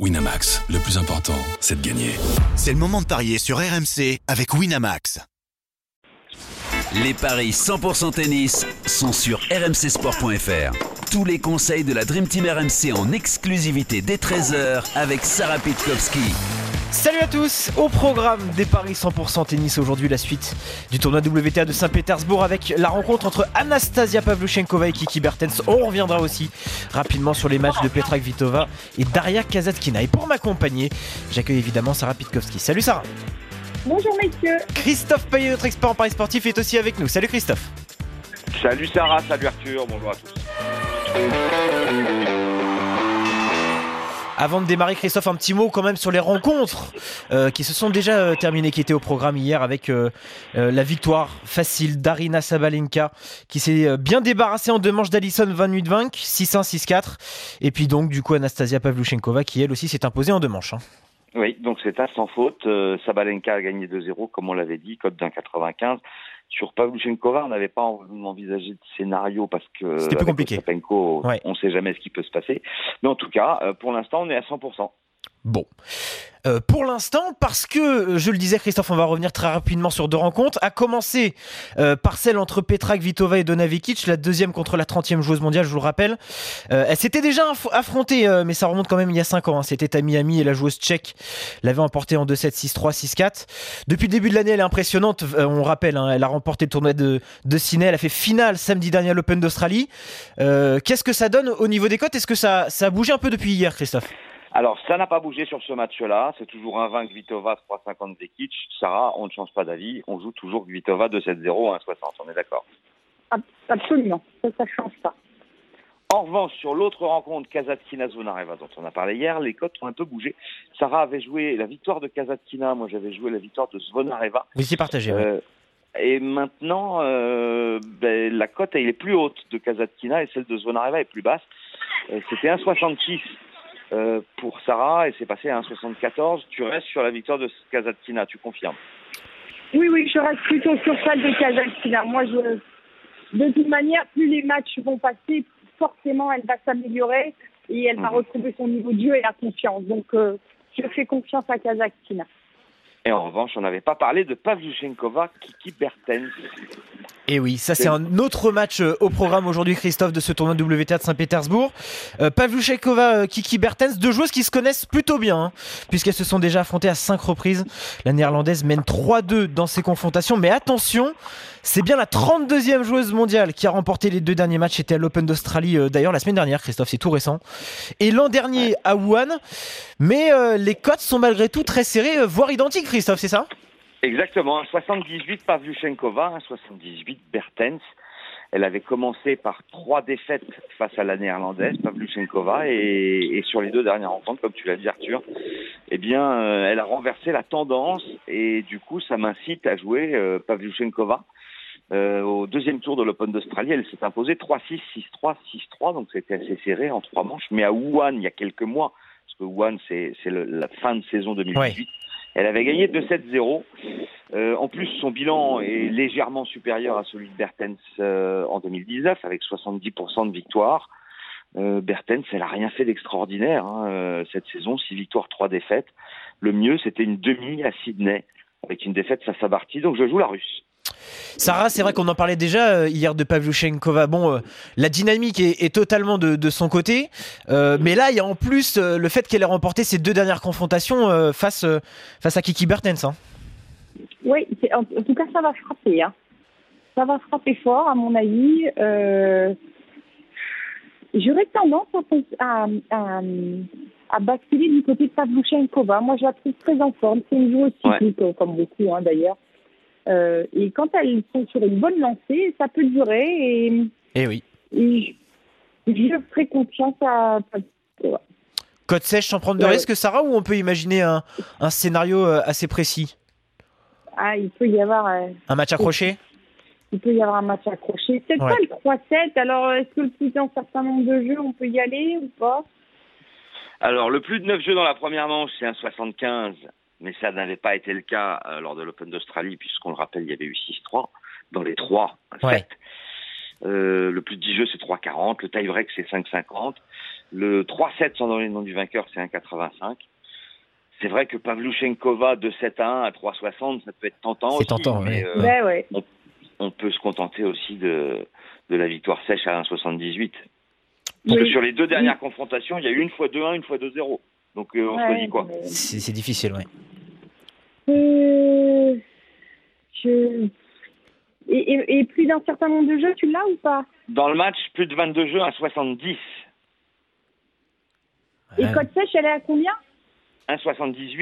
Winamax, 0.00 0.60
le 0.70 0.80
plus 0.80 0.98
important, 0.98 1.38
c'est 1.60 1.80
de 1.80 1.86
gagner. 1.86 2.16
C'est 2.56 2.72
le 2.72 2.78
moment 2.78 3.00
de 3.00 3.06
parier 3.06 3.38
sur 3.38 3.58
RMC 3.58 4.18
avec 4.26 4.52
Winamax. 4.52 5.20
Les 6.94 7.14
paris 7.14 7.50
100% 7.50 8.12
tennis 8.12 8.66
sont 8.86 9.12
sur 9.12 9.38
rmcsport.fr. 9.52 10.76
Tous 11.12 11.24
les 11.24 11.38
conseils 11.38 11.84
de 11.84 11.92
la 11.92 12.04
Dream 12.04 12.26
Team 12.26 12.44
RMC 12.44 12.92
en 12.92 13.12
exclusivité 13.12 14.02
dès 14.02 14.16
13h 14.16 14.82
avec 14.96 15.24
Sarah 15.24 15.60
Pitkowski. 15.60 16.34
Salut 16.94 17.18
à 17.18 17.26
tous 17.26 17.72
Au 17.76 17.88
programme 17.88 18.38
des 18.56 18.64
paris 18.64 18.92
100% 18.92 19.46
tennis 19.46 19.78
aujourd'hui 19.78 20.08
la 20.08 20.16
suite 20.16 20.54
du 20.92 21.00
tournoi 21.00 21.20
WTA 21.20 21.64
de 21.64 21.72
Saint-Pétersbourg 21.72 22.44
avec 22.44 22.72
la 22.78 22.88
rencontre 22.88 23.26
entre 23.26 23.48
Anastasia 23.52 24.22
Pavluchenkova 24.22 24.86
et 24.86 24.92
Kiki 24.92 25.18
Bertens. 25.18 25.60
On 25.66 25.84
reviendra 25.84 26.20
aussi 26.20 26.50
rapidement 26.92 27.34
sur 27.34 27.48
les 27.48 27.58
matchs 27.58 27.80
de 27.82 27.88
Petra 27.88 28.20
Kvitova 28.20 28.68
et 28.96 29.04
Daria 29.04 29.42
Kazatkina. 29.42 30.02
Et 30.02 30.06
pour 30.06 30.28
m'accompagner, 30.28 30.88
j'accueille 31.32 31.58
évidemment 31.58 31.94
Sarah 31.94 32.14
Pitkowski. 32.14 32.60
Salut 32.60 32.80
Sarah 32.80 33.02
Bonjour 33.84 34.16
messieurs 34.16 34.58
Christophe 34.74 35.26
Payet, 35.26 35.50
notre 35.50 35.66
expert 35.66 35.90
en 35.90 35.94
paris 35.96 36.12
sportif, 36.12 36.46
est 36.46 36.56
aussi 36.56 36.78
avec 36.78 37.00
nous. 37.00 37.08
Salut 37.08 37.26
Christophe 37.26 37.70
Salut 38.62 38.86
Sarah, 38.86 39.20
salut 39.28 39.48
Arthur, 39.48 39.84
bonjour 39.88 40.10
à 40.10 40.14
tous. 40.14 40.32
Avant 44.36 44.60
de 44.60 44.66
démarrer, 44.66 44.96
Christophe, 44.96 45.28
un 45.28 45.36
petit 45.36 45.54
mot 45.54 45.68
quand 45.68 45.84
même 45.84 45.94
sur 45.94 46.10
les 46.10 46.18
rencontres 46.18 46.92
euh, 47.30 47.50
qui 47.50 47.62
se 47.62 47.72
sont 47.72 47.88
déjà 47.88 48.18
euh, 48.18 48.34
terminées, 48.34 48.72
qui 48.72 48.80
étaient 48.80 48.92
au 48.92 48.98
programme 48.98 49.36
hier 49.36 49.62
avec 49.62 49.88
euh, 49.88 50.10
la 50.54 50.82
victoire 50.82 51.28
facile 51.44 52.00
d'Arina 52.00 52.40
Sabalenka 52.40 53.12
qui 53.48 53.60
s'est 53.60 53.96
bien 53.96 54.20
débarrassée 54.20 54.72
en 54.72 54.80
deux 54.80 54.90
manches 54.90 55.10
d'Alison 55.10 55.46
28-20, 55.46 56.10
6-1, 56.14 56.62
6-4. 56.62 57.58
Et 57.60 57.70
puis 57.70 57.86
donc, 57.86 58.10
du 58.10 58.22
coup, 58.22 58.34
Anastasia 58.34 58.80
Pavluchenkova 58.80 59.44
qui 59.44 59.62
elle 59.62 59.70
aussi 59.70 59.86
s'est 59.86 60.04
imposée 60.04 60.32
en 60.32 60.40
deux 60.40 60.48
manches. 60.48 60.74
Hein. 60.74 60.78
Oui, 61.36 61.56
donc 61.60 61.78
c'est 61.84 61.98
à 62.00 62.08
sans 62.14 62.26
faute. 62.26 62.66
Sabalenka 63.06 63.54
a 63.54 63.62
gagné 63.62 63.86
2-0, 63.86 64.30
comme 64.30 64.48
on 64.48 64.54
l'avait 64.54 64.78
dit, 64.78 64.96
code 64.96 65.16
d'un 65.16 65.30
95. 65.30 66.00
Sur 66.56 66.72
Pavluchenkova, 66.72 67.44
on 67.44 67.48
n'avait 67.48 67.66
pas 67.66 67.82
envisagé 67.82 68.70
de 68.70 68.78
scénario 68.96 69.48
parce 69.48 69.64
que 69.80 69.98
c'était 69.98 70.14
plus 70.14 70.26
compliqué. 70.26 70.60
on 71.44 71.50
ne 71.50 71.54
sait 71.56 71.72
jamais 71.72 71.94
ce 71.94 71.98
qui 71.98 72.10
peut 72.10 72.22
se 72.22 72.30
passer. 72.30 72.62
Mais 73.02 73.08
en 73.08 73.16
tout 73.16 73.28
cas, 73.28 73.58
euh, 73.62 73.72
pour 73.72 73.92
l'instant, 73.92 74.22
on 74.22 74.30
est 74.30 74.36
à 74.36 74.42
100%. 74.42 74.90
Bon. 75.44 75.66
Euh, 76.46 76.60
pour 76.60 76.84
l'instant, 76.84 77.32
parce 77.40 77.64
que, 77.64 77.78
euh, 77.78 78.18
je 78.18 78.30
le 78.30 78.36
disais 78.36 78.58
Christophe, 78.58 78.90
on 78.90 78.96
va 78.96 79.04
revenir 79.04 79.32
très 79.32 79.50
rapidement 79.50 79.88
sur 79.88 80.08
deux 80.08 80.18
rencontres, 80.18 80.58
à 80.60 80.70
commencer 80.70 81.34
euh, 81.78 81.96
par 81.96 82.18
celle 82.18 82.36
entre 82.36 82.60
Petra 82.60 82.98
Kvitova 82.98 83.38
et 83.38 83.44
Dona 83.44 83.66
Vekic, 83.66 84.06
la 84.06 84.18
deuxième 84.18 84.52
contre 84.52 84.76
la 84.76 84.84
30e 84.84 85.22
joueuse 85.22 85.40
mondiale, 85.40 85.64
je 85.64 85.70
vous 85.70 85.76
le 85.76 85.82
rappelle. 85.82 86.18
elle 86.68 86.96
s'était 86.96 87.22
déjà 87.22 87.44
affrontée, 87.72 88.28
mais 88.44 88.52
ça 88.52 88.66
remonte 88.66 88.88
quand 88.88 88.96
même 88.96 89.10
il 89.10 89.16
y 89.16 89.20
a 89.20 89.24
5 89.24 89.48
ans, 89.48 89.58
hein. 89.58 89.62
c'était 89.62 89.96
à 89.96 90.02
Miami 90.02 90.40
et 90.40 90.44
la 90.44 90.52
joueuse 90.52 90.76
tchèque 90.76 91.14
l'avait 91.62 91.80
emporté 91.80 92.16
en 92.16 92.26
2-7, 92.26 92.52
6-3, 92.52 92.92
6-4. 92.92 93.46
Depuis 93.88 94.06
le 94.06 94.12
début 94.12 94.28
de 94.28 94.34
l'année, 94.34 94.50
elle 94.50 94.60
est 94.60 94.64
impressionnante, 94.64 95.24
on 95.38 95.62
rappelle, 95.62 95.96
hein. 95.96 96.10
elle 96.10 96.24
a 96.24 96.28
remporté 96.28 96.66
le 96.66 96.70
tournoi 96.70 96.92
de, 96.92 97.20
de 97.44 97.58
Sydney, 97.58 97.86
elle 97.86 97.94
a 97.94 97.98
fait 97.98 98.08
finale 98.08 98.58
samedi 98.58 98.90
dernier 98.90 99.10
à 99.10 99.14
l'Open 99.14 99.40
d'Australie. 99.40 99.88
Qu'est-ce 100.38 101.04
que 101.04 101.12
ça 101.12 101.28
donne 101.28 101.48
au 101.48 101.68
niveau 101.68 101.88
des 101.88 101.98
cotes? 101.98 102.14
Est-ce 102.14 102.26
que 102.26 102.34
ça, 102.34 102.66
ça 102.68 102.86
a 102.86 102.90
bougé 102.90 103.12
un 103.12 103.18
peu 103.18 103.30
depuis 103.30 103.52
hier, 103.52 103.74
Christophe? 103.74 104.08
Alors, 104.56 104.78
ça 104.86 104.96
n'a 104.96 105.08
pas 105.08 105.18
bougé 105.18 105.46
sur 105.46 105.60
ce 105.64 105.72
match-là. 105.72 106.32
C'est 106.38 106.46
toujours 106.46 106.80
un 106.80 106.86
20 106.86 107.06
Gvitova, 107.06 107.58
3,50 107.68 108.16
Zekic. 108.20 108.52
Sarah, 108.78 109.12
on 109.16 109.26
ne 109.26 109.30
change 109.32 109.52
pas 109.52 109.64
d'avis. 109.64 110.02
On 110.06 110.20
joue 110.20 110.30
toujours 110.30 110.64
Gvitova 110.66 111.08
2-7-0, 111.08 111.42
1,60. 111.42 111.80
On 112.24 112.30
est 112.30 112.34
d'accord 112.34 112.64
Absolument. 113.68 114.22
Ça, 114.42 114.48
ne 114.60 114.66
change 114.66 114.92
pas. 115.02 115.12
En 116.14 116.22
revanche, 116.22 116.52
sur 116.60 116.76
l'autre 116.76 117.04
rencontre, 117.04 117.48
Kazatkina-Zvonareva, 117.48 118.54
dont 118.54 118.68
on 118.76 118.84
a 118.84 118.92
parlé 118.92 119.16
hier, 119.16 119.40
les 119.40 119.54
cotes 119.54 119.74
ont 119.82 119.88
un 119.88 119.92
peu 119.92 120.04
bougé. 120.04 120.36
Sarah 120.78 121.02
avait 121.02 121.20
joué 121.20 121.56
la 121.56 121.66
victoire 121.66 121.98
de 121.98 122.06
Kazatkina, 122.06 122.76
moi 122.76 122.86
j'avais 122.88 123.12
joué 123.12 123.32
la 123.32 123.38
victoire 123.38 123.66
de 123.72 123.80
Zvonareva. 123.80 124.46
Vous 124.54 124.72
y 124.72 124.76
partagez, 124.76 125.10
euh, 125.10 125.40
Et 125.98 126.20
maintenant, 126.20 127.00
euh, 127.00 127.80
ben, 128.00 128.32
la 128.32 128.46
cote 128.46 128.70
elle 128.74 128.86
est 128.86 128.92
plus 128.92 129.14
haute 129.14 129.44
de 129.50 129.58
Kazatkina 129.58 130.22
et 130.22 130.28
celle 130.32 130.44
de 130.44 130.56
Zvonareva 130.58 131.00
est 131.00 131.06
plus 131.06 131.22
basse. 131.22 131.42
Euh, 132.12 132.20
c'était 132.30 132.48
1,66 132.48 133.20
euh, 133.94 134.20
pour 134.38 134.60
Sarah 134.62 135.08
et 135.08 135.14
c'est 135.18 135.26
passé 135.26 135.48
à 135.48 135.60
1,74. 135.60 136.42
Tu 136.50 136.64
restes 136.64 136.86
sur 136.88 137.02
la 137.02 137.10
victoire 137.10 137.38
de 137.38 137.48
Kazatkina, 137.70 138.26
tu 138.26 138.38
confirmes? 138.38 138.74
Oui, 139.72 139.88
oui, 139.88 140.10
je 140.12 140.18
reste 140.18 140.40
plutôt 140.42 140.76
sur 140.78 140.96
celle 141.04 141.22
de 141.22 141.38
Kazatkina. 141.38 142.04
Moi, 142.04 142.24
je, 142.26 142.58
de 143.36 143.52
toute 143.52 143.68
manière, 143.68 144.04
plus 144.08 144.26
les 144.26 144.42
matchs 144.42 144.78
vont 144.80 144.98
passer, 144.98 145.44
forcément, 145.78 146.32
elle 146.32 146.44
va 146.44 146.54
s'améliorer 146.64 147.34
et 147.68 147.84
elle 147.84 148.00
va 148.00 148.10
mhm. 148.10 148.16
retrouver 148.16 148.54
son 148.56 148.66
niveau 148.68 148.92
de 148.92 149.00
jeu 149.00 149.14
et 149.14 149.22
la 149.22 149.32
confiance. 149.32 149.84
Donc, 149.84 150.06
euh, 150.14 150.36
je 150.76 150.86
fais 150.88 151.06
confiance 151.06 151.44
à 151.48 151.58
Kazatkina. 151.58 152.24
Et 153.04 153.12
en 153.12 153.24
revanche, 153.26 153.52
on 153.56 153.60
n'avait 153.60 153.80
pas 153.80 153.94
parlé 153.94 154.24
de 154.24 154.34
Pavlyuchenkova, 154.34 155.30
Kiki 155.40 155.74
Bertens. 155.78 156.30
Et 157.26 157.40
oui, 157.40 157.56
ça 157.56 157.74
c'est 157.74 157.88
un 157.88 158.18
autre 158.18 158.52
match 158.52 158.82
euh, 158.82 158.98
au 159.00 159.08
programme 159.08 159.46
aujourd'hui, 159.46 159.74
Christophe, 159.74 160.12
de 160.12 160.20
ce 160.20 160.30
tournoi 160.32 160.54
WTA 160.54 160.98
de 160.98 161.02
Saint-Pétersbourg. 161.02 161.72
Euh, 162.20 162.28
Pavlyuchenkova, 162.28 163.16
euh, 163.16 163.26
Kiki 163.26 163.56
Bertens, 163.56 163.96
deux 163.96 164.12
joueuses 164.12 164.30
qui 164.30 164.44
se 164.44 164.50
connaissent 164.50 164.84
plutôt 164.84 165.18
bien, 165.18 165.38
hein, 165.38 165.52
puisqu'elles 165.88 166.12
se 166.12 166.24
sont 166.24 166.38
déjà 166.38 166.60
affrontées 166.60 166.90
à 166.90 166.94
cinq 166.94 167.22
reprises. 167.22 167.64
La 168.04 168.12
néerlandaise 168.12 168.62
mène 168.62 168.82
3-2 168.82 169.46
dans 169.46 169.66
ces 169.66 169.80
confrontations, 169.80 170.36
mais 170.36 170.50
attention, 170.50 171.14
c'est 171.62 171.80
bien 171.80 171.96
la 171.96 172.04
32e 172.04 172.82
joueuse 172.82 173.14
mondiale 173.14 173.54
qui 173.54 173.66
a 173.66 173.70
remporté 173.70 174.10
les 174.10 174.20
deux 174.20 174.34
derniers 174.34 174.58
matchs. 174.58 174.76
C'était 174.76 174.96
à 174.96 174.98
l'Open 174.98 175.24
d'Australie, 175.24 175.78
d'ailleurs, 175.90 176.12
la 176.12 176.20
semaine 176.20 176.34
dernière, 176.34 176.60
Christophe, 176.60 176.90
c'est 176.90 176.98
tout 176.98 177.10
récent. 177.10 177.40
Et 178.00 178.10
l'an 178.10 178.28
dernier 178.28 178.74
à 178.84 178.96
Wuhan. 178.96 179.38
Mais 179.98 180.30
les 180.58 180.74
cotes 180.74 181.00
sont 181.00 181.18
malgré 181.18 181.48
tout 181.48 181.62
très 181.62 181.84
serrées, 181.84 182.26
voire 182.26 182.50
identiques, 182.50 182.84
Christophe, 182.84 183.20
c'est 183.20 183.28
ça? 183.28 183.46
Exactement, 184.04 184.60
un 184.60 184.66
78 184.66 185.46
Pavlyuchenkova, 185.46 186.26
un 186.36 186.40
78 186.40 187.20
Bertens. 187.32 187.80
Elle 188.52 188.62
avait 188.62 188.82
commencé 188.82 189.34
par 189.34 189.62
trois 189.72 190.02
défaites 190.02 190.44
face 190.76 190.92
à 190.98 191.04
la 191.04 191.16
néerlandaise, 191.16 191.78
Pavlyuchenkova, 191.82 192.68
et, 192.68 193.30
et 193.32 193.42
sur 193.44 193.62
les 193.62 193.70
deux 193.70 193.82
dernières 193.82 194.10
rencontres, 194.10 194.42
comme 194.42 194.52
tu 194.52 194.66
l'as 194.66 194.76
dit 194.76 194.88
Arthur, 194.88 195.22
eh 195.90 195.96
bien, 195.96 196.22
euh, 196.22 196.70
elle 196.70 196.80
a 196.80 196.84
renversé 196.84 197.32
la 197.32 197.42
tendance 197.42 198.04
et 198.28 198.60
du 198.60 198.78
coup, 198.78 199.00
ça 199.00 199.16
m'incite 199.16 199.66
à 199.66 199.78
jouer 199.78 200.14
euh, 200.14 200.38
Pavlyuchenkova. 200.38 201.24
Euh, 201.92 202.20
au 202.20 202.46
deuxième 202.46 202.80
tour 202.80 202.96
de 202.96 203.02
l'Open 203.02 203.32
d'Australie, 203.32 203.72
elle 203.72 203.86
s'est 203.86 204.04
imposée 204.04 204.34
3-6, 204.34 204.82
6-3, 205.22 205.36
6-3, 205.80 205.94
donc 205.94 206.08
c'était 206.12 206.34
assez 206.34 206.58
serré 206.62 206.90
en 206.90 207.00
trois 207.00 207.24
manches. 207.24 207.46
Mais 207.50 207.64
à 207.64 207.72
Wuhan, 207.72 208.16
il 208.16 208.22
y 208.22 208.26
a 208.26 208.30
quelques 208.30 208.62
mois, 208.62 208.92
parce 209.26 209.38
que 209.38 209.44
Wuhan, 209.44 209.78
c'est 209.88 210.14
la 210.26 210.68
fin 210.82 210.94
de 210.96 211.04
saison 211.10 211.34
2018, 211.34 211.88
elle 212.34 212.46
avait 212.46 212.64
gagné 212.64 212.88
2-7-0. 212.88 213.62
Euh, 214.34 214.56
en 214.56 214.68
plus, 214.68 214.86
son 215.00 215.10
bilan 215.10 215.60
est 215.60 215.88
légèrement 215.88 216.44
supérieur 216.44 216.98
à 216.98 217.04
celui 217.04 217.28
de 217.28 217.34
Bertens 217.36 217.76
euh, 218.00 218.44
en 218.46 218.60
2019, 218.60 219.24
avec 219.24 219.42
70% 219.42 220.28
de 220.28 220.32
victoires. 220.32 220.88
Euh, 221.56 221.80
Bertens, 221.80 222.24
elle 222.32 222.42
a 222.42 222.48
rien 222.48 222.68
fait 222.70 222.84
d'extraordinaire 222.84 223.64
hein, 223.64 224.24
cette 224.32 224.46
saison, 224.46 224.76
6 224.76 224.96
victoires, 224.96 225.28
3 225.28 225.48
défaites. 225.48 225.86
Le 226.40 226.52
mieux, 226.52 226.78
c'était 226.78 227.04
une 227.04 227.20
demi 227.20 227.62
à 227.62 227.70
Sydney, 227.84 228.24
avec 228.64 228.84
une 228.84 228.92
défaite 228.92 229.22
face 229.22 229.40
à 229.40 229.48
Barty. 229.48 229.80
Donc 229.80 229.96
je 229.96 230.08
joue 230.08 230.18
la 230.18 230.26
Russe. 230.26 230.64
Sarah, 231.36 231.68
c'est 231.68 231.82
vrai 231.82 231.92
qu'on 231.92 232.08
en 232.08 232.14
parlait 232.14 232.36
déjà 232.36 232.68
euh, 232.68 232.88
hier 232.88 233.14
de 233.14 233.24
Pavlyuchenkova. 233.24 234.06
Bon, 234.06 234.32
euh, 234.32 234.38
la 234.76 234.88
dynamique 234.88 235.40
est, 235.40 235.74
totalement 235.74 236.18
de, 236.18 236.50
son 236.50 236.68
côté, 236.68 237.08
euh, 237.48 237.78
mais 237.80 237.94
là, 237.94 238.10
il 238.10 238.16
y 238.16 238.20
a 238.20 238.24
en 238.24 238.34
plus 238.34 238.78
le 238.78 239.08
fait 239.08 239.26
qu'elle 239.26 239.42
ait 239.42 239.46
remporté 239.46 239.82
ses 239.82 239.98
deux 239.98 240.12
dernières 240.12 240.40
confrontations 240.40 241.32
face, 241.32 241.66
face 242.20 242.36
à 242.36 242.42
Kiki 242.42 242.66
Bertens. 242.66 243.04
Hein. 243.04 243.14
Oui, 244.24 244.46
en, 244.72 244.84
tout 244.84 245.14
cas, 245.14 245.24
ça 245.32 245.40
va 245.40 245.52
frapper. 245.64 246.02
Hein. 246.02 246.12
Ça 246.94 247.04
va 247.04 247.18
frapper 247.28 247.58
fort, 247.64 247.88
à 247.88 247.94
mon 247.94 248.14
avis. 248.14 248.66
J'aurais 251.14 251.46
tendance 251.52 251.86
à, 252.38 252.66
à, 252.90 253.20
à, 254.10 254.20
basculer 254.20 254.68
du 254.68 254.82
côté 254.82 255.04
de 255.04 255.12
Pavlyuchenkova. 255.12 256.00
Moi, 256.00 256.16
je 256.18 256.24
la 256.24 256.32
trouve 256.32 256.52
très 256.54 256.80
en 256.80 256.92
forme. 256.92 257.20
C'est 257.28 257.36
une 257.36 257.52
joueuse 257.52 257.72
cyclique, 257.82 258.20
comme 258.36 258.56
beaucoup 258.56 258.94
hein, 258.94 259.02
d'ailleurs. 259.02 259.36
Euh, 260.08 260.44
et 260.52 260.70
quand 260.70 260.88
elles 260.94 261.22
sont 261.32 261.46
sur 261.48 261.62
une 261.62 261.80
bonne 261.80 261.98
lancée, 261.98 262.54
ça 262.58 262.68
peut 262.68 262.84
durer. 262.84 263.24
Et, 263.24 263.66
et 264.14 264.22
eh 264.22 264.26
oui. 264.26 264.42
je, 265.86 266.16
ferai 266.30 266.46
confiance 266.46 266.94
à. 267.00 267.38
Code 268.86 269.02
sèche 269.02 269.28
sans 269.28 269.40
prendre 269.40 269.60
de 269.60 269.64
risque, 269.64 269.96
Sarah, 269.96 270.22
ou 270.22 270.34
on 270.34 270.42
peut 270.42 270.56
imaginer 270.56 271.00
un, 271.00 271.22
un, 271.58 271.70
scénario 271.70 272.26
euh, 272.26 272.42
assez 272.44 272.68
précis? 272.68 273.16
Ah, 274.16 274.36
il 274.36 274.50
peut 274.50 274.68
y 274.68 274.80
avoir. 274.80 275.06
Euh, 275.06 275.28
un 275.48 275.54
match 275.54 275.72
accroché? 275.72 276.18
Il 276.92 277.00
peut 277.00 277.14
y 277.14 277.22
avoir 277.22 277.38
un 277.38 277.42
match 277.42 277.66
accroché. 277.66 278.22
C'est 278.28 278.36
pas 278.36 278.56
le 278.60 278.66
3-7. 278.66 279.36
Alors, 279.36 279.72
est-ce 279.72 279.88
que 279.94 280.02
le 280.02 280.10
plus 280.10 280.30
d'un 280.30 280.48
certain 280.54 280.82
nombre 280.82 281.04
de 281.04 281.22
jeux, 281.22 281.40
on 281.40 281.52
peut 281.52 281.66
y 281.66 281.80
aller 281.80 282.18
ou 282.20 282.28
pas? 282.38 282.62
Alors, 283.80 284.10
le 284.10 284.20
plus 284.20 284.38
de 284.38 284.46
9 284.46 284.60
jeux 284.60 284.74
dans 284.74 284.84
la 284.84 284.94
première 284.94 285.26
manche, 285.26 285.50
c'est 285.58 285.66
un 285.66 285.74
75 285.74 286.54
mais 287.00 287.14
ça 287.20 287.32
n'avait 287.32 287.56
pas 287.56 287.74
été 287.76 287.92
le 287.92 288.00
cas 288.00 288.40
euh, 288.46 288.60
lors 288.60 288.76
de 288.76 288.82
l'Open 288.82 289.10
d'Australie, 289.10 289.56
puisqu'on 289.56 289.90
le 289.90 289.96
rappelle, 289.96 290.22
il 290.22 290.30
y 290.30 290.32
avait 290.32 290.44
eu 290.46 290.56
6-3 290.92 291.08
dans 291.52 291.62
les 291.62 291.74
3 291.74 292.16
7. 292.40 292.66
Euh, 293.64 294.10
le 294.10 294.20
plus 294.22 294.36
de 294.36 294.40
10 294.42 294.56
jeux, 294.56 294.66
c'est 294.72 294.80
3,40. 294.80 295.36
Le 295.42 295.48
tie-break, 295.48 295.88
c'est 295.94 296.06
5,50. 296.08 296.74
Le 297.32 297.62
3-7 297.64 298.16
sans 298.16 298.28
donner 298.28 298.44
le 298.44 298.50
nom 298.50 298.62
du 298.62 298.72
vainqueur, 298.74 299.06
c'est 299.14 299.20
1,85. 299.20 299.96
C'est 301.00 301.08
vrai 301.08 301.26
que 301.26 301.36
Pavluchenkova 301.36 302.36
de 302.36 302.50
7 302.60 302.78
à 302.80 302.88
1 302.88 303.02
à 303.04 303.10
3,60, 303.10 303.84
ça 303.84 303.92
peut 303.92 304.06
être 304.06 304.20
tentant. 304.20 304.50
C'est 304.50 304.56
aussi, 304.58 304.66
tentant, 304.66 305.00
mais, 305.00 305.24
ouais. 305.24 305.30
euh, 305.36 305.40
Ouais, 305.42 305.62
ouais. 305.62 305.86
on 306.58 306.70
peut 306.70 306.90
se 306.90 306.98
contenter 307.00 307.42
aussi 307.44 307.76
de, 307.76 308.26
de 308.70 308.76
la 308.76 308.86
victoire 308.86 309.18
sèche 309.26 309.46
à 309.46 309.60
1,78. 309.62 310.30
Parce 311.26 311.38
que 311.38 311.42
Oui. 311.44 311.50
sur 311.50 311.60
les 311.62 311.72
deux 311.72 311.86
dernières 311.86 312.18
confrontations, 312.18 312.78
il 312.78 312.84
y 312.84 312.88
a 312.88 312.90
eu 312.90 313.00
une 313.00 313.10
fois 313.10 313.28
2-1, 313.28 313.56
une 313.56 313.62
fois 313.64 313.78
2-0. 313.78 314.20
Donc 314.54 314.68
euh, 314.76 314.88
on 314.88 314.96
Ouais, 314.96 315.06
choisit 315.06 315.30
quoi 315.30 315.46
mais- 315.48 315.64
C'est 315.66 316.12
difficile, 316.12 316.52
ouais. 316.52 316.64
Euh, 317.88 318.96
je... 320.02 320.48
et, 321.48 321.72
et, 321.72 321.98
et 321.98 322.04
plus 322.24 322.28
d'un 322.28 322.42
certain 322.46 322.68
nombre 322.68 322.90
de 322.90 322.98
jeux, 322.98 323.14
tu 323.16 323.30
l'as 323.30 323.44
ou 323.46 323.56
pas 323.56 323.84
Dans 324.08 324.28
le 324.28 324.34
match, 324.34 324.56
plus 324.72 324.86
de 324.86 324.94
22 324.94 325.26
jeux 325.26 325.42
à 325.42 325.52
70. 325.52 326.16
Et. 328.56 328.62
Côte 328.72 328.88
Sèche, 328.94 329.10
elle 329.14 329.26
est 329.26 329.30
à 329.30 329.40
combien 329.40 329.72
1,78. 330.48 331.18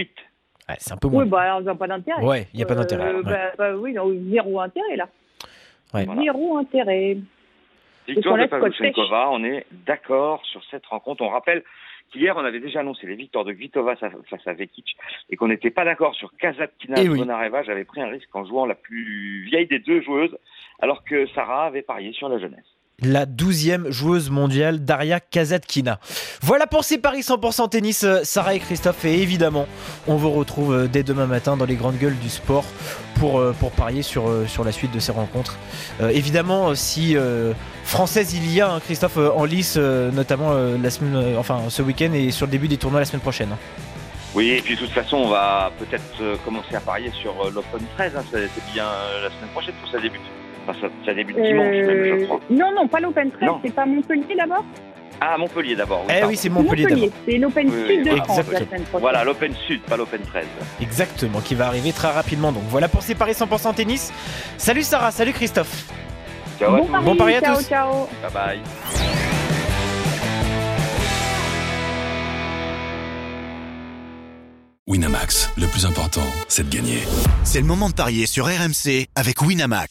Ouais, 0.69 0.75
c'est 0.79 0.93
un 0.93 0.97
peu 0.97 1.09
moins. 1.09 1.25
Oui, 1.25 1.29
bah 1.29 1.41
alors, 1.41 1.61
il 1.61 1.65
n'y 1.65 1.71
a 1.71 1.75
pas 1.75 1.87
d'intérêt. 1.87 2.23
Ouais, 2.23 2.47
il 2.53 2.57
n'y 2.59 2.63
a 2.63 2.67
pas 2.67 2.75
d'intérêt. 2.75 3.09
Euh, 3.09 3.17
ouais. 3.17 3.23
bah, 3.25 3.53
bah 3.59 3.77
oui, 3.77 3.93
non, 3.93 4.13
zéro 4.31 4.61
intérêt 4.61 4.97
là. 4.97 5.09
Ouais. 5.95 6.05
Voilà. 6.05 6.23
Zéro 6.23 6.57
intérêt. 6.59 7.19
Victoire 8.07 8.39
de 8.39 8.47
Pavluchenkova, 8.47 9.31
on 9.31 9.45
est 9.45 9.67
d'accord 9.87 10.45
sur 10.45 10.63
cette 10.71 10.87
rencontre. 10.87 11.23
On 11.23 11.29
rappelle 11.29 11.63
qu'hier, 12.13 12.37
on 12.37 12.45
avait 12.45 12.61
déjà 12.61 12.81
annoncé 12.81 13.07
les 13.07 13.15
victoires 13.15 13.45
de 13.45 13.53
Kvitova 13.53 13.97
face 13.97 14.47
à 14.47 14.53
Vekic 14.53 14.97
et 15.31 15.37
qu'on 15.37 15.49
n'était 15.49 15.71
pas 15.71 15.85
d'accord 15.85 16.15
sur 16.15 16.33
Kazatkina 16.37 16.97
Eh 16.99 17.05
et 17.05 17.09
oui. 17.09 17.19
Bonareva. 17.19 17.63
J'avais 17.63 17.85
pris 17.85 18.01
un 18.01 18.09
risque 18.09 18.35
en 18.35 18.45
jouant 18.45 18.67
la 18.67 18.75
plus 18.75 19.45
vieille 19.45 19.67
des 19.67 19.79
deux 19.79 20.03
joueuses, 20.03 20.37
alors 20.83 21.03
que 21.05 21.27
Sarah 21.35 21.67
avait 21.67 21.83
parié 21.83 22.13
sur 22.13 22.29
la 22.29 22.39
jeunesse. 22.39 22.67
la 23.05 23.27
douzième 23.27 23.91
joueuse 23.91 24.31
mondiale, 24.31 24.85
Daria 24.85 25.19
Kazatkina. 25.19 25.99
Voilà 26.41 26.67
pour 26.69 26.85
ces 26.85 26.99
paris 26.99 27.23
100% 27.23 27.69
tennis, 27.71 28.05
euh, 28.05 28.21
Sarah 28.23 28.55
et 28.55 28.61
Christophe. 28.61 29.05
Et 29.05 29.21
évidemment, 29.23 29.67
on 30.07 30.15
vous 30.15 30.31
retrouve 30.31 30.73
euh, 30.73 30.87
dès 30.87 31.03
demain 31.03 31.27
matin 31.27 31.57
dans 31.57 31.65
les 31.65 31.75
grandes 31.75 31.97
gueules 31.99 32.19
du 32.19 32.29
sport 32.29 32.65
pour, 33.19 33.41
euh, 33.41 33.53
pour 33.59 33.73
parier 33.73 34.03
sur, 34.03 34.25
sur 34.47 34.63
la 34.63 34.71
suite 34.71 34.93
de 34.93 35.01
ces 35.01 35.11
rencontres. 35.11 35.57
Euh, 36.01 36.11
évidemment, 36.11 36.77
si 36.77 37.17
euh, 37.17 37.53
française 37.85 38.35
il 38.35 38.49
y 38.53 38.61
a, 38.61 38.73
hein, 38.73 38.81
Christophe, 38.81 39.17
en 39.17 39.45
lice, 39.45 39.75
euh, 39.79 40.13
notamment 40.13 40.53
la 40.55 40.91
semaine, 40.91 41.37
enfin, 41.39 41.63
ce 41.71 41.83
week-end 41.83 42.13
et 42.13 42.31
sur 42.31 42.47
le 42.47 42.53
début 42.53 42.69
des 42.69 42.77
tournois 42.77 43.01
la 43.01 43.07
semaine 43.07 43.23
prochaine. 43.23 43.57
Oui, 44.35 44.51
et 44.51 44.63
puis 44.63 44.77
de 44.77 44.81
toute 44.81 44.91
façon, 44.91 45.17
on 45.17 45.29
va 45.29 45.73
peut-être 45.79 46.43
commencer 46.45 46.75
à 46.77 46.81
parier 46.81 47.11
sur 47.21 47.35
l'Open 47.51 47.85
13. 47.97 48.17
hein. 48.17 48.23
C'est 48.31 48.49
bien 48.73 48.87
la 49.23 49.29
semaine 49.29 49.51
prochaine 49.53 49.75
que 49.85 49.91
ça 49.91 49.99
débute. 50.01 50.23
Enfin, 50.67 50.79
ça, 50.81 50.87
ça 51.05 51.15
débute 51.15 51.37
dimanche 51.37 51.67
même, 51.67 52.05
je 52.05 52.23
Euh, 52.23 52.27
crois. 52.27 52.41
non, 52.51 52.73
non, 52.75 52.87
pas 52.89 53.01
l'Open 53.01 53.31
13, 53.31 53.43
Non. 53.49 53.61
c'est 53.65 53.75
pas 53.75 53.85
Montpellier 53.87 54.35
d'abord 54.37 54.65
Ah, 55.21 55.37
Montpellier 55.39 55.75
d'abord. 55.77 56.03
Eh 56.09 56.13
pardon. 56.13 56.27
oui, 56.29 56.37
c'est 56.37 56.49
Montpellier 56.49 56.87
d'abord. 56.87 57.09
c'est 57.29 57.39
l'Open 57.39 57.69
Oui, 57.71 57.87
Sud 57.89 58.05
de 58.05 58.11
oui, 58.11 58.17
France 58.19 58.29
la 58.29 58.43
exactement. 58.43 58.67
semaine 58.69 58.83
prochaine. 58.83 59.01
Voilà, 59.01 59.25
l'Open 59.25 59.55
Sud, 59.67 59.83
pas 59.83 59.97
l'Open 59.97 60.21
13. 60.23 60.45
Exactement, 60.81 61.41
qui 61.41 61.55
va 61.55 61.67
arriver 61.67 61.93
très 61.93 62.11
rapidement. 62.11 62.53
Donc 62.53 62.63
voilà 62.69 62.89
pour 62.89 63.03
ces 63.03 63.15
paris 63.15 63.33
100% 63.35 63.75
tennis. 63.75 64.13
Salut 64.57 64.83
Sarah, 64.83 65.11
salut 65.11 65.33
Christophe. 65.33 65.89
Ciao 66.59 66.75
à 66.75 66.79
Bon 66.79 66.87
tous. 66.87 67.05
Bon 67.05 67.17
pari 67.17 67.35
à 67.37 67.41
ciao, 67.41 67.57
tous. 67.57 67.69
ciao. 67.69 68.09
Bye 68.23 68.33
bye. 68.33 68.61
Winamax, 74.89 75.51
le 75.57 75.67
plus 75.69 75.87
important, 75.87 76.25
c'est 76.49 76.69
de 76.69 76.75
gagner. 76.75 77.03
C'est 77.45 77.61
le 77.61 77.67
moment 77.67 77.89
de 77.89 77.95
parier 77.95 78.27
sur 78.27 78.47
RMC 78.47 79.07
avec 79.15 79.41
Winamax. 79.41 79.91